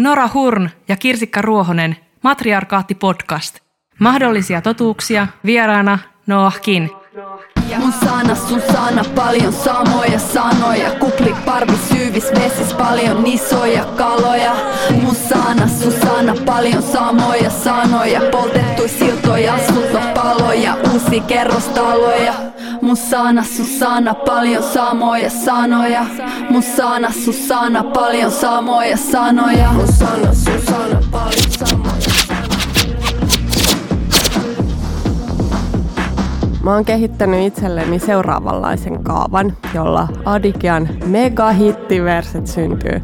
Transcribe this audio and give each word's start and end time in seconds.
Nora 0.00 0.28
Hurn 0.34 0.70
ja 0.88 0.96
Kirsikka 0.96 1.42
Ruohonen, 1.42 1.96
Matriarkaatti 2.22 2.94
podcast. 2.94 3.58
Mahdollisia 3.98 4.60
totuuksia, 4.60 5.26
vieraana 5.44 5.98
Noahkin. 6.26 6.90
Mun 7.78 7.92
sana, 7.92 8.34
sun 8.34 8.62
sana, 8.72 9.04
paljon 9.14 9.52
samoja 9.52 10.18
sanoja 10.18 10.90
Kupli, 10.90 11.34
parvi, 11.44 11.76
syyvis, 11.88 12.32
vesis, 12.34 12.74
paljon 12.74 13.26
isoja 13.26 13.84
kaloja 13.84 14.56
Mun 15.02 15.14
sana, 15.14 15.68
sun 15.68 15.92
sana, 15.92 16.34
paljon 16.46 16.82
samoja 16.82 17.50
sanoja 17.50 18.20
Poltettu 18.30 18.88
siltoja, 18.88 19.54
asuntopaloja, 19.54 20.76
uusi 20.92 21.20
kerrostaloja 21.20 22.34
Mun 22.82 22.96
sana, 22.96 23.42
sun 23.42 23.66
sana, 23.66 24.14
paljon 24.14 24.62
samoja 24.62 25.30
sanoja. 25.30 26.06
Mun 26.50 26.62
sana, 26.62 27.10
sun 27.24 27.34
sana, 27.34 27.84
paljon 27.84 28.30
samoja 28.30 28.96
sanoja. 28.96 29.72
Mun 29.72 29.92
sana, 29.92 30.34
sun 30.34 30.60
sana, 30.66 31.02
paljon 31.10 31.50
samoja 31.58 32.10
Mä 36.62 36.74
oon 36.74 36.84
kehittänyt 36.84 37.46
itselleni 37.46 37.98
seuraavanlaisen 37.98 39.04
kaavan, 39.04 39.56
jolla 39.74 40.08
Adikian 40.24 40.88
megahittiverset 41.06 42.46
syntyy. 42.46 43.02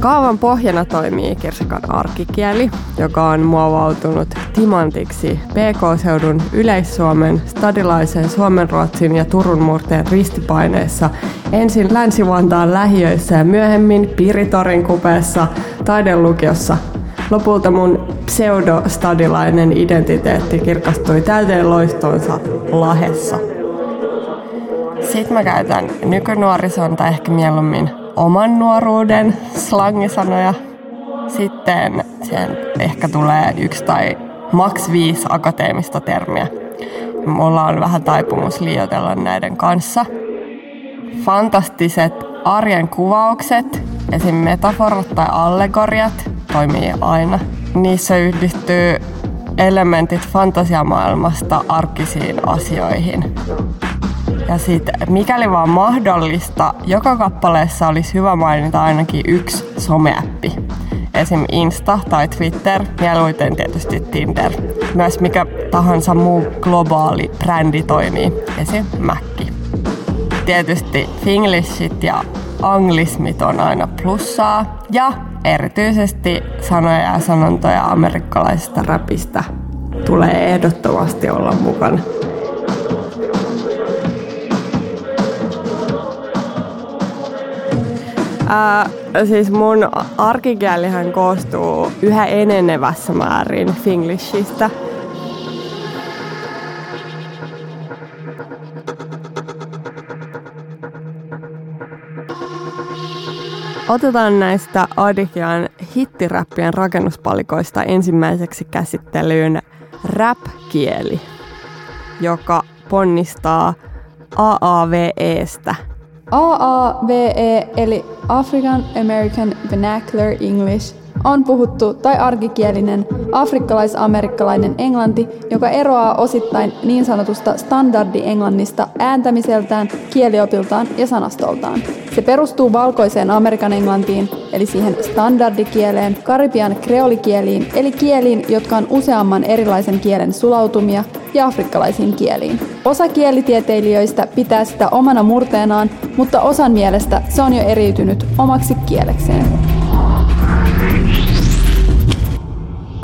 Kaavan 0.00 0.38
pohjana 0.38 0.84
toimii 0.84 1.36
Kirsikan 1.36 1.80
arkikieli, 1.88 2.70
joka 2.98 3.30
on 3.30 3.40
muovautunut 3.40 4.28
timantiksi 4.52 5.40
PK-seudun 5.48 6.42
Yleis-Suomen, 6.52 7.42
Stadilaisen, 7.46 8.30
Suomenruotsin 8.30 9.16
ja 9.16 9.24
Turun 9.24 9.62
murteen 9.62 10.06
ristipaineessa 10.06 11.10
ensin 11.52 11.94
Länsi-Vantaan 11.94 12.72
lähiöissä 12.72 13.34
ja 13.34 13.44
myöhemmin 13.44 14.08
Piritorin 14.16 14.84
kupeessa 14.84 15.46
taidelukiossa– 15.84 16.76
Lopulta 17.30 17.70
mun 17.70 18.08
pseudostadilainen 18.26 19.72
identiteetti 19.72 20.58
kirkastui 20.58 21.20
täyteen 21.20 21.70
loistonsa 21.70 22.40
lahessa. 22.70 23.38
Sitten 25.00 25.32
mä 25.32 25.44
käytän 25.44 25.90
nykynuorison 26.04 26.96
tai 26.96 27.08
ehkä 27.08 27.32
mieluummin 27.32 27.90
oman 28.16 28.58
nuoruuden 28.58 29.36
slangisanoja. 29.54 30.54
Sitten 31.28 32.04
sen 32.22 32.58
ehkä 32.78 33.08
tulee 33.08 33.54
yksi 33.56 33.84
tai 33.84 34.18
maks 34.52 34.92
viisi 34.92 35.26
akateemista 35.28 36.00
termiä. 36.00 36.46
Mulla 37.26 37.64
on 37.64 37.80
vähän 37.80 38.02
taipumus 38.02 38.60
liioitella 38.60 39.14
näiden 39.14 39.56
kanssa. 39.56 40.06
Fantastiset 41.24 42.12
arjen 42.44 42.88
kuvaukset, 42.88 43.82
esim. 44.12 44.34
metaforat 44.34 45.14
tai 45.14 45.26
allegoriat, 45.30 46.30
toimii 46.52 46.92
aina. 47.00 47.38
Niissä 47.74 48.16
yhdistyy 48.16 48.96
elementit 49.58 50.20
fantasiamaailmasta 50.20 51.64
arkisiin 51.68 52.48
asioihin. 52.48 53.34
Ja 54.48 54.58
sitten 54.58 54.94
mikäli 55.08 55.50
vaan 55.50 55.68
mahdollista, 55.68 56.74
joka 56.84 57.16
kappaleessa 57.16 57.88
olisi 57.88 58.14
hyvä 58.14 58.36
mainita 58.36 58.82
ainakin 58.82 59.22
yksi 59.28 59.72
someäppi. 59.78 60.52
Esim. 61.14 61.44
Insta 61.52 61.98
tai 62.10 62.28
Twitter, 62.28 62.84
mieluiten 63.00 63.56
tietysti 63.56 64.00
Tinder. 64.00 64.52
Myös 64.94 65.20
mikä 65.20 65.46
tahansa 65.70 66.14
muu 66.14 66.46
globaali 66.60 67.30
brändi 67.38 67.82
toimii, 67.82 68.32
esim. 68.58 68.84
Mäkki. 68.98 69.52
Tietysti 70.46 71.08
Finglishit 71.24 72.02
ja 72.02 72.24
anglismit 72.62 73.42
on 73.42 73.60
aina 73.60 73.88
plussaa. 74.02 74.78
Ja 74.92 75.12
erityisesti 75.44 76.42
sanoja 76.60 76.98
ja 76.98 77.18
sanontoja 77.20 77.84
amerikkalaisesta 77.84 78.82
rapista 78.82 79.44
tulee 80.04 80.54
ehdottomasti 80.54 81.30
olla 81.30 81.52
mukana. 81.60 81.98
Ää, 88.48 88.90
siis 89.24 89.50
mun 89.50 89.78
arkikielihän 90.18 91.12
koostuu 91.12 91.92
yhä 92.02 92.26
enenevässä 92.26 93.12
määrin 93.12 93.74
Finglishistä– 93.74 94.70
Otetaan 103.88 104.40
näistä 104.40 104.88
Adikian 104.96 105.68
hittiräppien 105.96 106.74
rakennuspalikoista 106.74 107.82
ensimmäiseksi 107.82 108.64
käsittelyyn 108.64 109.62
rap-kieli, 110.04 111.20
joka 112.20 112.62
ponnistaa 112.88 113.74
AAVEstä. 114.36 115.74
AAVE 116.30 117.68
eli 117.76 118.04
African 118.28 118.84
American 119.00 119.54
Vernacular 119.70 120.32
English 120.40 120.94
on 121.24 121.44
puhuttu 121.44 121.94
tai 121.94 122.16
arkikielinen 122.16 123.06
afrikkalais-amerikkalainen 123.32 124.74
englanti, 124.78 125.28
joka 125.50 125.68
eroaa 125.68 126.14
osittain 126.14 126.72
niin 126.84 127.04
sanotusta 127.04 127.54
standardi-englannista 127.56 128.88
ääntämiseltään, 128.98 129.88
kieliopiltaan 130.10 130.86
ja 130.96 131.06
sanastoltaan. 131.06 131.82
Se 132.14 132.22
perustuu 132.22 132.72
valkoiseen 132.72 133.30
Amerikan 133.30 133.72
englantiin, 133.72 134.28
eli 134.52 134.66
siihen 134.66 134.96
standardikieleen, 135.00 136.16
karibian 136.24 136.76
kreolikieliin, 136.76 137.68
eli 137.74 137.92
kieliin, 137.92 138.44
jotka 138.48 138.76
on 138.76 138.86
useamman 138.90 139.44
erilaisen 139.44 140.00
kielen 140.00 140.32
sulautumia, 140.32 141.04
ja 141.36 141.46
afrikkalaisiin 141.46 142.16
kieliin. 142.16 142.60
Osa 142.84 143.08
kielitieteilijöistä 143.08 144.26
pitää 144.34 144.64
sitä 144.64 144.88
omana 144.88 145.22
murteenaan, 145.22 145.90
mutta 146.16 146.40
osan 146.40 146.72
mielestä 146.72 147.22
se 147.28 147.42
on 147.42 147.52
jo 147.52 147.62
eriytynyt 147.62 148.26
omaksi 148.38 148.74
kielekseen. 148.86 149.46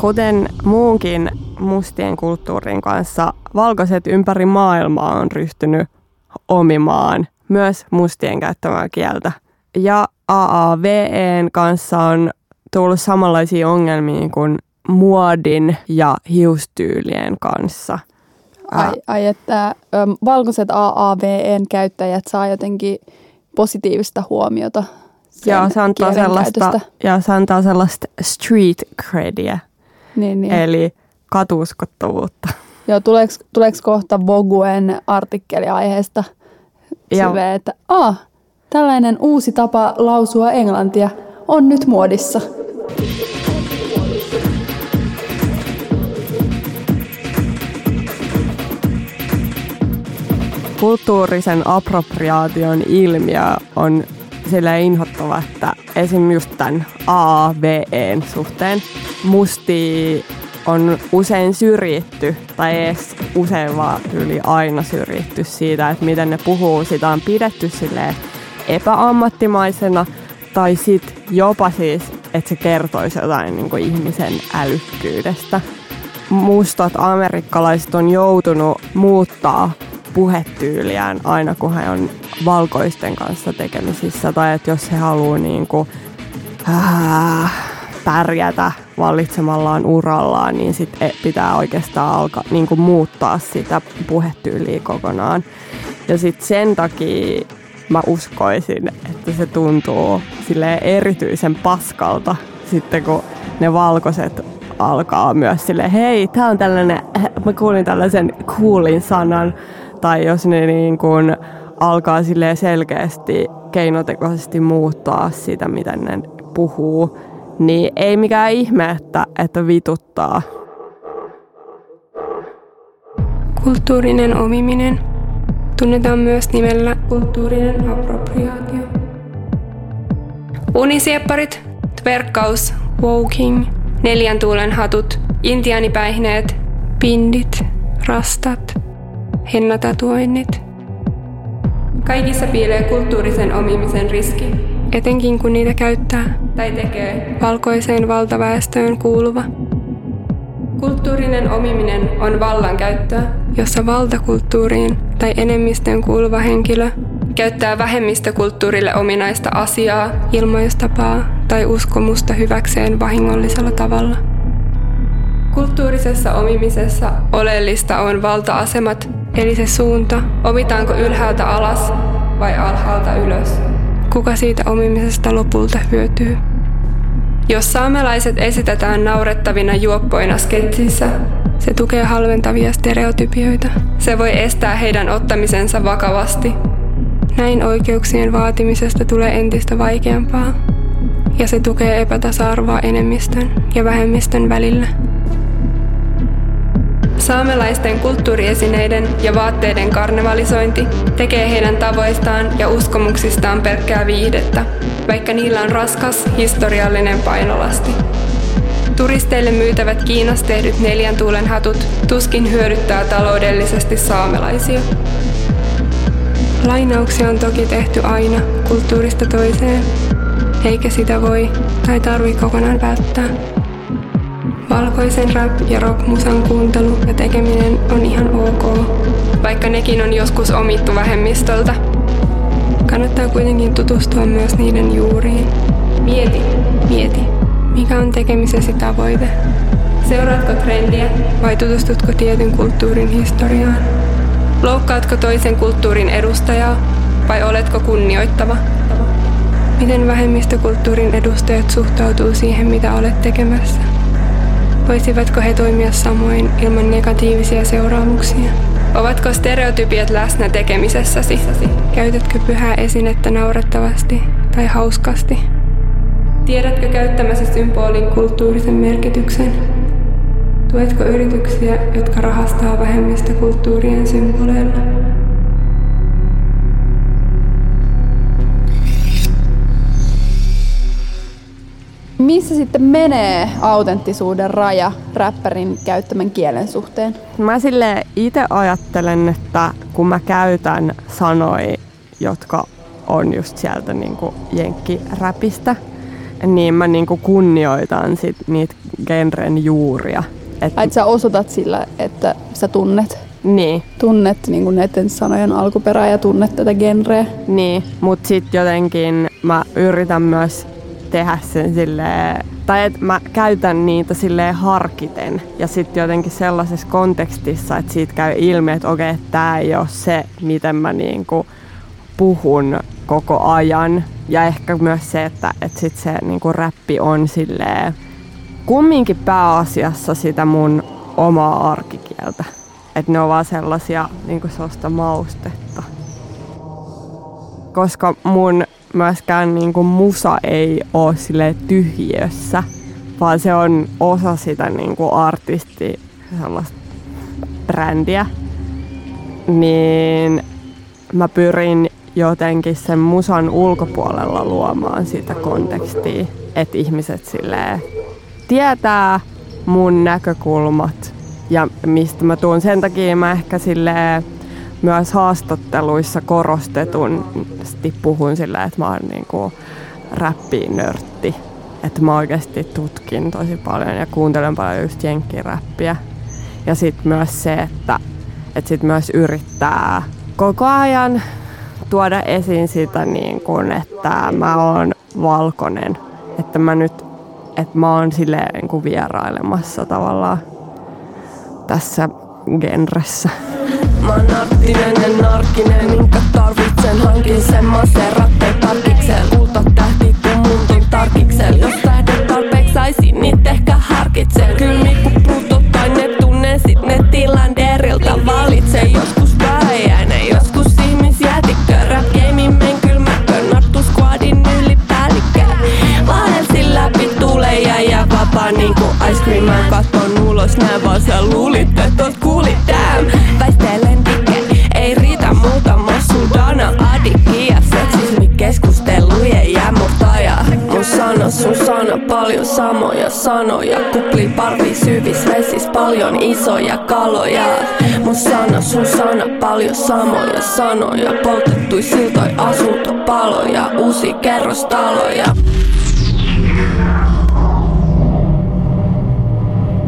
Kuten 0.00 0.48
muunkin 0.65 1.31
mustien 1.60 2.16
kulttuurin 2.16 2.81
kanssa, 2.81 3.34
valkoiset 3.54 4.06
ympäri 4.06 4.47
maailmaa 4.47 5.19
on 5.19 5.32
ryhtynyt 5.32 5.88
omimaan 6.48 7.26
myös 7.48 7.87
mustien 7.91 8.41
käyttämää 8.41 8.88
kieltä. 8.88 9.32
Ja 9.76 10.09
AAVEn 10.28 11.50
kanssa 11.53 11.98
on 11.98 12.31
tullut 12.72 13.00
samanlaisia 13.00 13.69
ongelmia 13.69 14.28
kuin 14.28 14.59
muodin 14.88 15.76
ja 15.88 16.16
hiustyylien 16.28 17.37
kanssa. 17.41 17.98
Ai, 18.78 18.93
ai 19.06 19.27
että 19.27 19.75
ö, 19.94 19.97
valkoiset 20.25 20.69
AAVEn 20.72 21.69
käyttäjät 21.69 22.25
saa 22.28 22.49
jotenkin 22.49 22.99
positiivista 23.56 24.22
huomiota 24.31 24.84
ja 25.47 25.69
se 25.69 25.81
antaa 25.81 26.12
sellaista, 26.12 26.81
ja 27.05 27.21
se 27.21 27.33
antaa 27.33 27.62
sellaista 27.62 28.06
street 28.21 28.83
credia, 29.03 29.59
niin, 30.16 30.41
niin. 30.41 30.53
eli 30.53 30.93
katuuskottavuutta. 31.27 32.49
Joo, 32.88 33.00
tuleeko, 33.00 33.34
tuleeko 33.53 33.78
kohta 33.83 34.27
Voguen 34.27 35.03
artikkeli 35.06 35.66
aiheesta 35.66 36.25
silleen, 37.15 37.56
että 37.56 37.75
ah, 37.89 38.27
tällainen 38.71 39.16
uusi 39.21 39.53
tapa 39.53 39.94
lausua 39.97 40.53
englantia 40.53 41.10
on 41.49 41.69
nyt 41.69 41.87
muodissa. 41.87 42.41
Kulttuurisen 50.82 51.62
appropriaation 51.65 52.82
ilmiö 52.87 53.41
on 53.76 54.04
sille 54.50 54.81
inhottava, 54.81 55.38
että 55.38 55.72
esim. 55.97 56.31
just 56.31 56.50
tämän 56.59 56.87
AAVEn 57.06 58.25
suhteen 58.34 58.83
musti 59.24 60.24
on 60.66 60.98
usein 61.12 61.54
syrjitty, 61.54 62.36
tai 62.56 62.84
edes 62.84 63.16
usein 63.34 63.77
vaan 63.77 64.01
yli 64.12 64.41
aina 64.45 64.83
syrjitty 64.83 65.45
siitä, 65.45 65.91
että 65.91 66.04
miten 66.04 66.30
ne 66.30 66.39
puhuu. 66.45 66.84
Sitä 66.84 67.09
on 67.09 67.21
pidetty 67.21 67.68
sille 67.68 68.15
epäammattimaisena, 68.68 70.06
tai 70.54 70.77
sitten 70.77 71.15
jopa 71.30 71.71
siis, 71.71 72.03
että 72.34 72.48
se 72.48 72.56
kertoisi 72.56 73.18
jotain 73.18 73.56
niin 73.56 73.71
kuin 73.71 73.83
ihmisen 73.83 74.33
älykkyydestä. 74.54 75.60
Mustat 76.30 76.92
amerikkalaiset 76.97 77.95
on 77.95 78.10
joutunut 78.10 78.80
muuttaa 78.95 79.71
puhetyyliään 80.14 81.20
aina, 81.24 81.54
kun 81.54 81.74
he 81.74 81.91
on 81.91 82.10
valkoisten 82.44 83.16
kanssa 83.16 83.53
tekemisissä. 83.53 84.32
Tai 84.32 84.54
että 84.54 84.70
jos 84.70 84.92
he 84.92 84.97
haluaa 84.97 85.38
niin 85.38 85.66
kuin, 85.66 85.88
äh, 86.68 87.53
pärjätä 88.04 88.72
vallitsemallaan 88.98 89.86
urallaan, 89.86 90.59
niin 90.59 90.74
sit 90.74 91.03
e, 91.03 91.10
pitää 91.22 91.56
oikeastaan 91.56 92.14
alkaa 92.14 92.44
niin 92.50 92.66
kuin 92.66 92.80
muuttaa 92.80 93.38
sitä 93.38 93.80
puhetyyliä 94.06 94.80
kokonaan. 94.82 95.44
Ja 96.09 96.18
sitten 96.18 96.47
sen 96.47 96.76
takia 96.76 97.41
mä 97.88 98.00
uskoisin, 98.06 98.88
että 98.88 99.32
se 99.32 99.47
tuntuu 99.47 100.22
sille 100.48 100.74
erityisen 100.74 101.54
paskalta 101.54 102.36
sitten 102.72 103.04
kun 103.04 103.22
ne 103.60 103.72
valkoiset 103.72 104.41
alkaa 104.78 105.34
myös 105.34 105.66
sille 105.66 105.92
hei, 105.92 106.28
tää 106.28 106.48
on 106.48 106.58
tällainen, 106.58 107.03
mä 107.44 107.53
kuulin 107.53 107.84
tällaisen 107.84 108.32
coolin 108.47 109.03
sanan, 109.03 109.54
tai 110.03 110.27
jos 110.27 110.47
ne 110.47 110.66
niin 110.66 110.99
kuin 110.99 111.37
alkaa 111.81 112.21
selkeästi 112.54 113.47
keinotekoisesti 113.72 114.60
muuttaa 114.60 115.31
sitä, 115.31 115.69
miten 115.69 116.01
ne 116.01 116.19
puhuu, 116.54 117.19
niin 117.59 117.93
ei 117.97 118.16
mikään 118.16 118.53
ihme, 118.53 118.91
että, 118.91 119.27
että 119.39 119.66
vituttaa. 119.66 120.43
Kulttuurinen 123.65 124.37
omiminen 124.37 125.01
tunnetaan 125.78 126.19
myös 126.19 126.53
nimellä 126.53 126.97
kulttuurinen 127.09 127.91
appropriaatio. 127.91 128.83
Unisiepparit, 130.75 131.63
tverkkaus, 132.03 132.75
woking, 133.03 133.65
neljän 134.03 134.39
tuulen 134.39 134.72
hatut, 134.72 135.21
intiaanipäihneet, 135.43 136.57
pindit, 137.01 137.65
rastat, 138.07 138.83
hennatatuoinnit. 139.53 140.62
Kaikissa 142.06 142.47
piilee 142.47 142.83
kulttuurisen 142.83 143.54
omimisen 143.54 144.10
riski, 144.10 144.44
etenkin 144.92 145.39
kun 145.39 145.53
niitä 145.53 145.74
käyttää 145.74 146.39
tai 146.56 146.72
tekee 146.72 147.36
valkoiseen 147.41 148.09
valtaväestöön 148.09 148.98
kuuluva. 148.98 149.44
Kulttuurinen 150.80 151.50
omiminen 151.50 152.10
on 152.21 152.41
vallankäyttöä, 152.41 153.22
jossa 153.56 153.86
valtakulttuuriin 153.86 154.98
tai 155.18 155.34
enemmistön 155.36 156.00
kuuluva 156.00 156.39
henkilö 156.39 156.91
käyttää 157.34 157.78
vähemmistökulttuurille 157.78 158.94
ominaista 158.94 159.50
asiaa, 159.54 160.10
ilmaistapaa 160.33 161.24
tai 161.48 161.66
uskomusta 161.66 162.34
hyväkseen 162.34 163.00
vahingollisella 163.00 163.71
tavalla. 163.71 164.16
Kulttuurisessa 165.54 166.34
omimisessa 166.34 167.12
oleellista 167.33 168.00
on 168.00 168.22
valta-asemat, 168.22 169.10
eli 169.34 169.54
se 169.54 169.66
suunta, 169.66 170.22
omitaanko 170.44 170.94
ylhäältä 170.94 171.46
alas 171.46 171.92
vai 172.38 172.56
alhaalta 172.56 173.14
ylös. 173.14 173.60
Kuka 174.12 174.36
siitä 174.36 174.62
omimisesta 174.66 175.34
lopulta 175.34 175.78
hyötyy? 175.92 176.38
Jos 177.48 177.72
saamelaiset 177.72 178.38
esitetään 178.38 179.04
naurettavina 179.04 179.74
juoppoina 179.74 180.38
sketsissä, 180.38 181.08
se 181.58 181.74
tukee 181.74 182.04
halventavia 182.04 182.72
stereotypioita. 182.72 183.68
Se 183.98 184.18
voi 184.18 184.38
estää 184.38 184.76
heidän 184.76 185.08
ottamisensa 185.08 185.84
vakavasti. 185.84 186.54
Näin 187.36 187.64
oikeuksien 187.64 188.32
vaatimisesta 188.32 189.04
tulee 189.04 189.40
entistä 189.40 189.78
vaikeampaa. 189.78 190.54
Ja 191.38 191.48
se 191.48 191.60
tukee 191.60 192.00
epätasa-arvoa 192.00 192.78
enemmistön 192.78 193.50
ja 193.74 193.84
vähemmistön 193.84 194.48
välillä. 194.48 194.86
Saamelaisten 197.32 198.00
kulttuuriesineiden 198.00 199.08
ja 199.22 199.34
vaatteiden 199.34 199.90
karnevalisointi 199.90 200.86
tekee 201.16 201.50
heidän 201.50 201.76
tavoistaan 201.76 202.58
ja 202.58 202.68
uskomuksistaan 202.68 203.62
pelkkää 203.62 204.06
viihdettä, 204.06 204.64
vaikka 205.08 205.32
niillä 205.32 205.60
on 205.60 205.70
raskas 205.70 206.24
historiallinen 206.36 207.18
painolasti. 207.18 207.90
Turisteille 208.96 209.50
myytävät 209.50 210.02
Kiinassa 210.02 210.46
tehdyt 210.46 210.80
neljän 210.80 211.16
tuulen 211.16 211.48
hatut 211.48 211.86
tuskin 212.08 212.52
hyödyttää 212.52 213.04
taloudellisesti 213.04 213.96
saamelaisia. 213.96 214.80
Lainauksia 216.64 217.28
on 217.28 217.38
toki 217.38 217.66
tehty 217.66 218.00
aina 218.00 218.40
kulttuurista 218.68 219.26
toiseen, 219.26 219.84
eikä 220.64 220.90
sitä 220.90 221.22
voi 221.22 221.50
tai 221.86 222.00
tarvi 222.00 222.34
kokonaan 222.34 222.80
välttää. 222.80 223.52
Valkoisen 224.72 225.34
rap- 225.34 225.71
ja 225.71 225.80
rockmusan 225.80 226.42
kuuntelu 226.42 226.98
ja 227.07 227.15
tekeminen 227.15 227.78
on 227.92 228.07
ihan 228.07 228.34
ok, 228.34 228.78
vaikka 229.42 229.69
nekin 229.69 230.03
on 230.03 230.13
joskus 230.13 230.51
omittu 230.51 230.95
vähemmistöltä. 230.95 231.74
Kannattaa 232.91 233.28
kuitenkin 233.28 233.74
tutustua 233.74 234.27
myös 234.27 234.59
niiden 234.59 234.95
juuriin. 234.95 235.47
Mieti, 236.01 236.41
mieti, 236.89 237.21
mikä 237.74 237.98
on 237.98 238.13
tekemisesi 238.13 238.72
tavoite? 238.72 239.28
Seuraatko 240.09 240.53
trendiä 240.53 241.07
vai 241.42 241.57
tutustutko 241.57 242.13
tietyn 242.13 242.53
kulttuurin 242.53 243.09
historiaan? 243.09 243.77
Loukkaatko 244.63 245.16
toisen 245.16 245.57
kulttuurin 245.57 246.09
edustajaa 246.09 246.77
vai 247.28 247.42
oletko 247.42 247.80
kunnioittava? 247.80 248.57
Miten 249.80 250.07
vähemmistökulttuurin 250.07 251.15
edustajat 251.15 251.71
suhtautuu 251.71 252.34
siihen, 252.34 252.66
mitä 252.66 252.95
olet 252.95 253.22
tekemässä? 253.22 253.91
Voisivatko 254.88 255.40
he 255.40 255.54
toimia 255.54 255.92
samoin 255.92 256.50
ilman 256.62 256.90
negatiivisia 256.90 257.64
seuraamuksia? 257.64 258.50
Ovatko 258.94 259.32
stereotypiat 259.32 260.11
läsnä 260.11 260.49
tekemisessäsi? 260.49 261.40
Käytätkö 261.94 262.38
pyhää 262.46 262.75
esinettä 262.75 263.30
naurettavasti 263.30 264.23
tai 264.54 264.66
hauskasti? 264.66 265.38
Tiedätkö 266.46 266.88
käyttämäsi 266.88 267.46
symbolin 267.46 268.06
kulttuurisen 268.06 268.75
merkityksen? 268.75 269.52
Tuetko 270.70 271.04
yrityksiä, 271.04 271.78
jotka 271.94 272.20
rahastaa 272.20 272.78
vähemmistökulttuurien 272.78 274.06
symboleilla? 274.06 274.78
Missä 282.32 282.54
sitten 282.54 282.82
menee 282.82 283.49
autenttisuuden 283.61 284.50
raja 284.50 284.92
räppärin 285.14 285.78
käyttämän 285.84 286.30
kielen 286.30 286.68
suhteen? 286.68 287.16
Mä 287.38 287.58
sille 287.58 288.06
itse 288.16 288.44
ajattelen, 288.50 289.28
että 289.28 289.70
kun 289.92 290.06
mä 290.06 290.20
käytän 290.20 290.94
sanoja, 291.08 291.76
jotka 292.20 292.66
on 293.06 293.34
just 293.34 293.56
sieltä 293.56 293.94
niin 293.94 294.16
jenkkiräpistä, 294.52 295.76
niin 296.46 296.75
mä 296.75 296.88
niin 296.88 297.06
kunnioitan 297.06 298.16
sit 298.16 298.37
niitä 298.46 298.75
genren 299.06 299.64
juuria. 299.64 300.23
Et... 300.62 300.73
Ai, 300.76 300.90
sä 300.90 301.04
osoitat 301.04 301.50
sillä, 301.50 301.87
että 301.99 302.34
sä 302.54 302.68
tunnet? 302.68 303.18
Niin. 303.44 303.82
Tunnet 303.99 304.38
niin 304.46 304.75
näiden 304.75 305.11
sanojen 305.11 305.52
alkuperää 305.52 306.08
ja 306.08 306.18
tunnet 306.18 306.56
tätä 306.56 306.75
genreä? 306.75 307.26
Niin, 307.46 307.82
mutta 308.00 308.28
sitten 308.28 308.58
jotenkin 308.58 309.28
mä 309.42 309.64
yritän 309.76 310.23
myös 310.23 310.72
tehdä 311.12 311.38
sen 311.52 311.75
silleen, 311.75 312.47
tai 312.66 312.85
että 312.85 312.99
mä 313.00 313.20
käytän 313.32 313.87
niitä 313.87 314.14
silleen 314.14 314.54
harkiten 314.54 315.42
ja 315.58 315.66
sitten 315.66 316.00
jotenkin 316.00 316.32
sellaisessa 316.32 316.87
kontekstissa, 316.87 317.76
että 317.76 317.92
siitä 317.92 318.12
käy 318.14 318.34
ilmi, 318.37 318.72
että 318.72 318.88
okei, 318.88 319.10
okay, 319.10 319.22
tämä 319.30 319.58
ei 319.58 319.75
ole 319.75 319.88
se, 319.88 320.25
miten 320.40 320.76
mä 320.76 320.92
niinku 320.92 321.46
puhun 322.16 322.80
koko 323.06 323.40
ajan. 323.40 324.04
Ja 324.28 324.44
ehkä 324.44 324.76
myös 324.76 325.12
se, 325.12 325.25
että, 325.25 325.52
että 325.62 325.80
sit 325.80 325.96
se 325.96 326.14
niinku 326.22 326.52
räppi 326.52 327.00
on 327.00 327.28
silleen 327.28 327.94
kumminkin 328.66 329.16
pääasiassa 329.16 330.14
sitä 330.14 330.44
mun 330.44 330.82
omaa 331.16 331.72
arkikieltä. 331.72 332.44
Että 332.96 333.12
ne 333.12 333.20
on 333.20 333.28
vaan 333.28 333.44
sellaisia 333.44 334.08
niinku 334.26 334.48
sellaista 334.48 334.90
maustetta. 334.90 335.82
Koska 337.72 338.14
mun 338.25 338.64
myöskään 338.92 339.54
niin 339.54 339.72
kuin 339.72 339.87
musa 339.87 340.38
ei 340.42 340.80
ole 340.94 341.16
sille 341.16 341.54
tyhjiössä, 341.68 342.62
vaan 343.20 343.40
se 343.40 343.54
on 343.54 343.88
osa 344.00 344.37
sitä 344.37 344.70
niin 344.70 344.96
kuin 344.96 345.12
artisti 345.12 346.00
brändiä. 347.66 348.26
Niin 349.46 350.42
mä 351.12 351.28
pyrin 351.28 351.90
jotenkin 352.16 352.76
sen 352.76 352.99
musan 352.99 353.50
ulkopuolella 353.50 354.44
luomaan 354.44 355.06
sitä 355.06 355.34
kontekstia, 355.34 356.25
että 356.56 356.78
ihmiset 356.78 357.25
silleen 357.25 357.82
tietää 358.49 359.20
mun 359.66 360.04
näkökulmat 360.04 361.14
ja 361.50 361.68
mistä 361.87 362.25
mä 362.25 362.37
tuun. 362.37 362.61
Sen 362.61 362.80
takia 362.80 363.16
mä 363.16 363.32
ehkä 363.32 363.58
silleen 363.58 364.25
myös 364.82 365.12
haastatteluissa 365.12 366.20
korostetun 366.20 367.24
puhun 368.02 368.36
sillä, 368.36 368.64
että 368.64 368.78
mä 368.78 368.88
oon 368.88 368.98
niinku 369.10 369.52
räppi-nörtti. 370.12 371.34
Että 371.84 372.02
mä 372.02 372.16
oikeasti 372.16 372.64
tutkin 372.64 373.30
tosi 373.30 373.56
paljon 373.56 373.96
ja 373.96 374.06
kuuntelen 374.06 374.54
paljon 374.54 374.82
just 374.82 375.02
jenkkiräppiä. 375.02 375.96
Ja 376.66 376.74
sitten 376.74 377.08
myös 377.08 377.42
se, 377.42 377.54
että, 377.54 378.00
että 378.56 378.68
sit 378.68 378.82
myös 378.82 379.10
yrittää 379.10 380.02
koko 380.36 380.64
ajan 380.64 381.22
tuoda 381.90 382.20
esiin 382.20 382.68
sitä, 382.68 383.04
niin 383.04 383.40
kun, 383.40 383.72
että 383.72 384.32
mä 384.32 384.56
oon 384.56 384.92
valkoinen. 385.22 385.98
Että 386.38 386.58
mä 386.58 386.74
nyt, 386.74 387.04
että 387.56 387.78
mä 387.78 387.96
oon 387.96 388.12
silleen 388.12 388.54
niin 388.54 388.68
kuin 388.68 388.84
vierailemassa 388.84 389.86
tavallaan 389.86 390.38
tässä 391.66 392.08
genressä. 392.60 393.30
Mä 394.02 394.12
oon 394.12 394.35
arktinen 394.37 394.94
ja 395.02 395.23
narkkinen, 395.23 395.90
minkä 395.90 396.23
tarvitset 396.32 396.78
sen 396.82 396.99
hankin 396.99 397.42
semmoisen 397.42 398.12
ratteen 398.16 398.54
parkikseen 398.54 399.28
Kultatähti 399.37 400.16
kun 400.23 400.37
muntun 400.37 400.87
tarkikseen. 400.90 401.61
Jos 401.61 401.75
tähdet 401.82 402.26
tarpeeksi 402.26 402.75
saisin, 402.75 403.21
niit 403.21 403.47
ehkä 403.47 403.76
harkitsen. 403.76 404.56
Kyllä 404.56 405.21
paljon 435.92 436.22
isoja 436.22 436.78
kaloja 436.78 437.44
Mun 438.04 438.14
sana, 438.14 438.61
sun 438.61 438.87
sana, 438.87 439.25
paljon 439.40 439.75
samoja 439.75 440.40
sanoja 440.40 441.12
Poltettui 441.22 441.82
siltoi 441.82 442.28
asuntopaloja, 442.37 443.70
uusi 443.78 444.12
kerrostaloja 444.12 445.25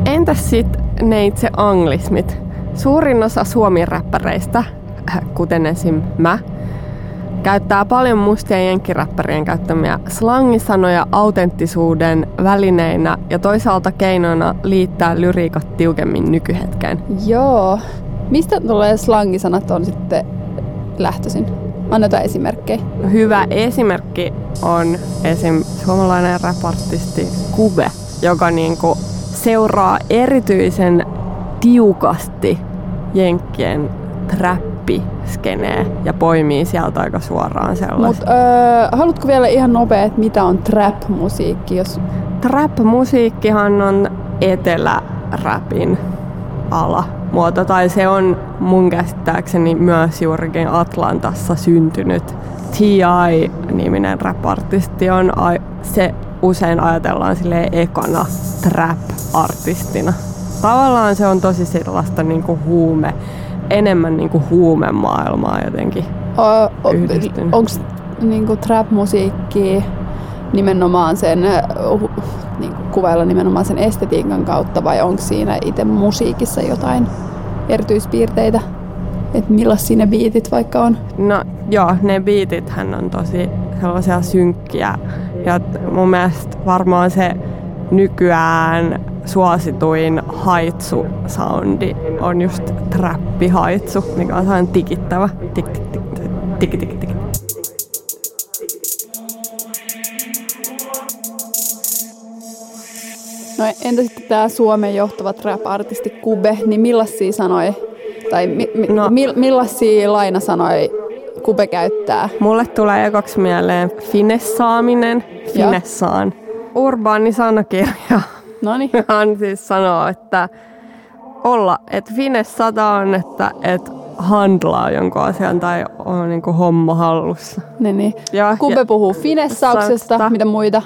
Entäs 0.06 0.50
sit 0.50 0.66
ne 1.02 1.26
itse 1.26 1.49
anglismit? 1.56 2.38
Suurin 2.75 3.23
osa 3.23 3.44
suomiräppäreistä, 3.44 4.64
äh, 5.08 5.20
kuten 5.34 5.66
esim. 5.66 6.02
mä, 6.18 6.38
käyttää 7.44 7.84
paljon 7.84 8.18
mustien 8.18 8.66
jenkkiräppärien 8.66 9.44
käyttämiä 9.44 9.98
slangisanoja 10.08 11.06
autenttisuuden 11.12 12.26
välineinä 12.42 13.18
ja 13.30 13.38
toisaalta 13.38 13.92
keinoina 13.92 14.54
liittää 14.62 15.20
lyriikat 15.20 15.76
tiukemmin 15.76 16.32
nykyhetkeen. 16.32 17.02
Joo. 17.26 17.78
Mistä 18.30 18.60
tulee 18.60 18.96
slangisanat 18.96 19.70
on 19.70 19.84
sitten 19.84 20.26
lähtöisin? 20.98 21.46
Annetaan 21.90 22.22
esimerkkejä. 22.22 22.80
Hyvä 23.12 23.46
esimerkki 23.50 24.32
on 24.62 24.98
esim. 25.24 25.64
suomalainen 25.84 26.40
rapartisti 26.40 27.28
Kube, 27.56 27.90
joka 28.22 28.50
niinku 28.50 28.98
seuraa 29.32 29.98
erityisen 30.10 31.06
tiukasti 31.60 32.58
Jenkkien 33.14 33.90
trappiskenee 34.84 35.86
ja 36.04 36.14
poimii 36.14 36.64
sieltä 36.64 37.00
aika 37.00 37.20
suoraan 37.20 37.76
sellaista. 37.76 38.26
Mut 38.26 38.34
öö, 38.34 38.98
haluatko 38.98 39.28
vielä 39.28 39.46
ihan 39.46 39.72
nopea, 39.72 40.02
että 40.02 40.20
mitä 40.20 40.44
on 40.44 40.58
trap-musiikki? 40.58 41.76
Jos... 41.76 42.00
Trap-musiikkihan 42.40 43.82
on 43.82 44.10
etelärapin 44.40 45.98
ala 46.70 47.04
muoto, 47.32 47.64
tai 47.64 47.88
se 47.88 48.08
on 48.08 48.36
mun 48.60 48.90
käsittääkseni 48.90 49.74
myös 49.74 50.22
juurikin 50.22 50.68
Atlantassa 50.68 51.54
syntynyt. 51.54 52.36
T.I. 52.78 53.50
niminen 53.72 54.20
rap-artisti 54.20 55.10
on, 55.10 55.32
se 55.82 56.14
usein 56.42 56.80
ajatellaan 56.80 57.36
sille 57.36 57.68
ekana 57.72 58.26
trap-artistina. 58.62 60.12
Tavallaan 60.62 61.16
se 61.16 61.26
on 61.26 61.40
tosi 61.40 61.66
sellaista 61.66 62.22
niinku 62.22 62.58
huume, 62.66 63.14
enemmän 63.71 64.16
niinku 64.16 64.42
huumemaailmaa 64.50 65.61
jotenkin. 65.64 66.04
O. 66.37 66.71
Onko 67.52 67.71
niinku 68.23 68.56
trap-musiikki 68.56 69.85
nimenomaan 70.52 71.16
sen, 71.16 71.44
uh, 71.90 72.11
niinku 72.59 72.76
kuvailla 72.92 73.25
nimenomaan 73.25 73.64
sen 73.64 73.78
estetiikan 73.78 74.44
kautta 74.44 74.85
vai 74.85 75.02
onko 75.02 75.23
siinä 75.23 75.59
itse 75.64 75.85
musiikissa 75.85 76.62
jotain 76.62 77.06
erityispiirteitä? 77.68 78.61
Että 79.35 79.52
millaisia 79.52 79.97
ne 79.97 80.06
biitit 80.06 80.50
vaikka 80.52 80.80
on? 80.80 80.97
No 81.18 81.42
joo, 81.71 81.97
ne 82.02 82.21
biitithän 82.21 82.94
on 82.94 83.11
tosi 83.11 83.50
sellaisia 83.80 84.23
synkkiä. 84.23 84.99
Ja 85.47 85.61
mun 85.92 86.11
mielestä 86.11 86.56
varmaan 86.66 87.11
se 87.11 87.35
nykyään 87.90 89.00
suosituin 89.25 90.23
haitsu-soundi 90.26 91.97
on 92.21 92.43
just 92.43 92.62
trappihaitsu, 92.90 94.04
mikä 94.16 94.37
on 94.37 94.43
sellainen 94.43 94.73
tikittävä. 94.73 95.28
Tik, 95.54 95.69
tik, 95.69 95.83
tik, 95.93 96.71
tik, 96.71 96.71
tik, 96.71 97.00
tik. 97.00 97.11
No 103.59 103.64
entä 103.85 104.02
sitten 104.02 104.25
tämä 104.28 104.49
Suomen 104.49 104.95
johtava 104.95 105.33
trap-artisti 105.33 106.11
Kube, 106.11 106.59
niin 106.66 106.81
millaisia 106.81 107.33
sanoi, 107.33 107.75
tai 108.31 108.47
mi, 108.47 108.71
mi, 108.75 108.87
no. 108.87 109.11
Mi, 109.11 109.26
millaisia 109.37 110.12
lainasanoi 110.12 110.90
Kube 111.43 111.66
käyttää? 111.66 112.28
Mulle 112.40 112.66
tulee 112.66 113.07
ekaksi 113.07 113.40
mieleen 113.40 113.90
finessaaminen, 114.12 115.25
finessaan. 115.54 116.35
Urbaani 116.75 117.33
sanakirja. 117.33 118.21
Noniin. 118.62 118.90
Hän 119.08 119.37
siis 119.38 119.68
sanoo, 119.68 120.06
että 120.06 120.49
olla, 121.44 121.78
että 121.90 122.12
finessata 122.16 122.87
on, 122.87 123.14
että 123.14 123.50
et 123.62 123.92
handlaa 124.18 124.90
jonkun 124.90 125.23
asian 125.23 125.61
tai 125.61 125.84
on 125.99 126.28
niinku 126.28 126.52
homma 126.52 126.94
hallussa. 126.94 127.61
Niin, 127.80 127.96
niin. 127.96 128.14
Ja, 128.32 128.56
Kube 128.58 128.75
ja 128.75 128.87
puhuu 128.87 129.12
finessauksesta, 129.12 130.08
Sauksesta. 130.08 130.30
mitä 130.30 130.44
muita? 130.44 130.82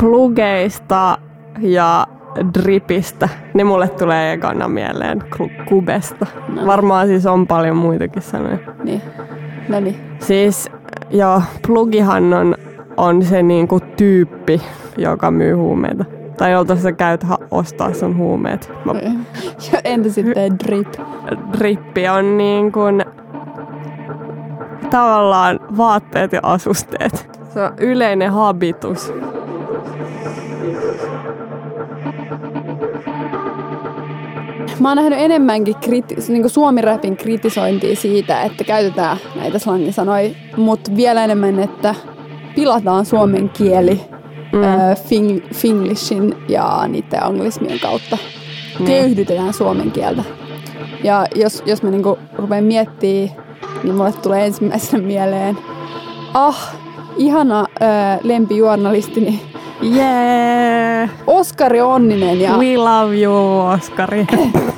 plugeista 0.00 1.18
ja 1.60 2.06
dripistä. 2.54 3.28
Ne 3.54 3.64
mulle 3.64 3.88
tulee 3.88 4.32
ekana 4.32 4.68
mieleen 4.68 5.22
kubesta. 5.68 6.26
No. 6.48 6.66
Varmaan 6.66 7.06
siis 7.06 7.26
on 7.26 7.46
paljon 7.46 7.76
muitakin 7.76 8.22
sanoja. 8.22 8.58
Niin. 8.84 9.02
No 9.68 9.80
niin. 9.80 9.96
Siis 10.18 10.70
joo, 11.10 11.42
plugihan 11.66 12.34
on, 12.34 12.54
on 12.96 13.22
se 13.22 13.42
niinku 13.42 13.80
tyyppi, 13.96 14.62
joka 14.96 15.30
myy 15.30 15.54
huumeita. 15.54 16.04
Tai 16.36 16.52
jolta 16.52 16.76
sä 16.76 16.92
käyt 16.92 17.22
ha- 17.22 17.38
ostaa 17.50 17.92
sun 17.94 18.16
huumeet. 18.16 18.70
Mä, 18.84 18.92
Ja 19.72 19.80
entä 19.84 20.08
sitten 20.08 20.58
drip? 20.64 20.88
drippi 21.58 22.08
on 22.08 22.36
niin 22.38 22.72
kuin 22.72 23.04
tavallaan 24.90 25.60
vaatteet 25.76 26.32
ja 26.32 26.40
asusteet. 26.42 27.40
Se 27.54 27.62
on 27.62 27.72
yleinen 27.80 28.32
habitus. 28.32 29.12
Mä 34.80 34.88
oon 34.88 34.96
nähnyt 34.96 35.18
enemmänkin 35.18 35.74
kriti- 35.76 36.16
niin 36.32 36.50
suomi-räpin 36.50 37.16
kritisointia 37.16 37.96
siitä, 37.96 38.42
että 38.42 38.64
käytetään 38.64 39.16
näitä 39.36 39.58
slangisanoja, 39.58 40.30
mutta 40.56 40.96
vielä 40.96 41.24
enemmän, 41.24 41.58
että 41.58 41.94
pilataan 42.54 43.06
suomen 43.06 43.48
kieli 43.48 44.00
mm. 44.56 44.62
fing- 44.94 45.54
finglishin 45.54 46.36
ja 46.48 46.88
niiden 46.88 47.24
anglismien 47.24 47.80
kautta. 47.80 48.18
Niin. 48.78 48.86
Köyhdytetään 48.86 49.54
suomen 49.54 49.90
kieltä. 49.90 50.24
Ja 51.04 51.26
jos, 51.34 51.62
jos 51.66 51.82
mä 51.82 51.90
niinku 51.90 52.18
rupean 52.36 52.64
miettimään, 52.64 53.30
niin 53.82 53.94
mulle 53.94 54.12
tulee 54.12 54.46
ensimmäisenä 54.46 55.02
mieleen, 55.02 55.58
ah, 56.34 56.74
ihana 57.16 57.60
ö, 57.60 57.84
lempijuurnalistini 58.22 59.40
Yeah! 59.82 61.10
Oskari 61.26 61.80
Onninen 61.80 62.40
ja 62.40 62.52
We 62.58 62.76
love 62.76 63.16
you, 63.16 63.60
Oskari. 63.60 64.26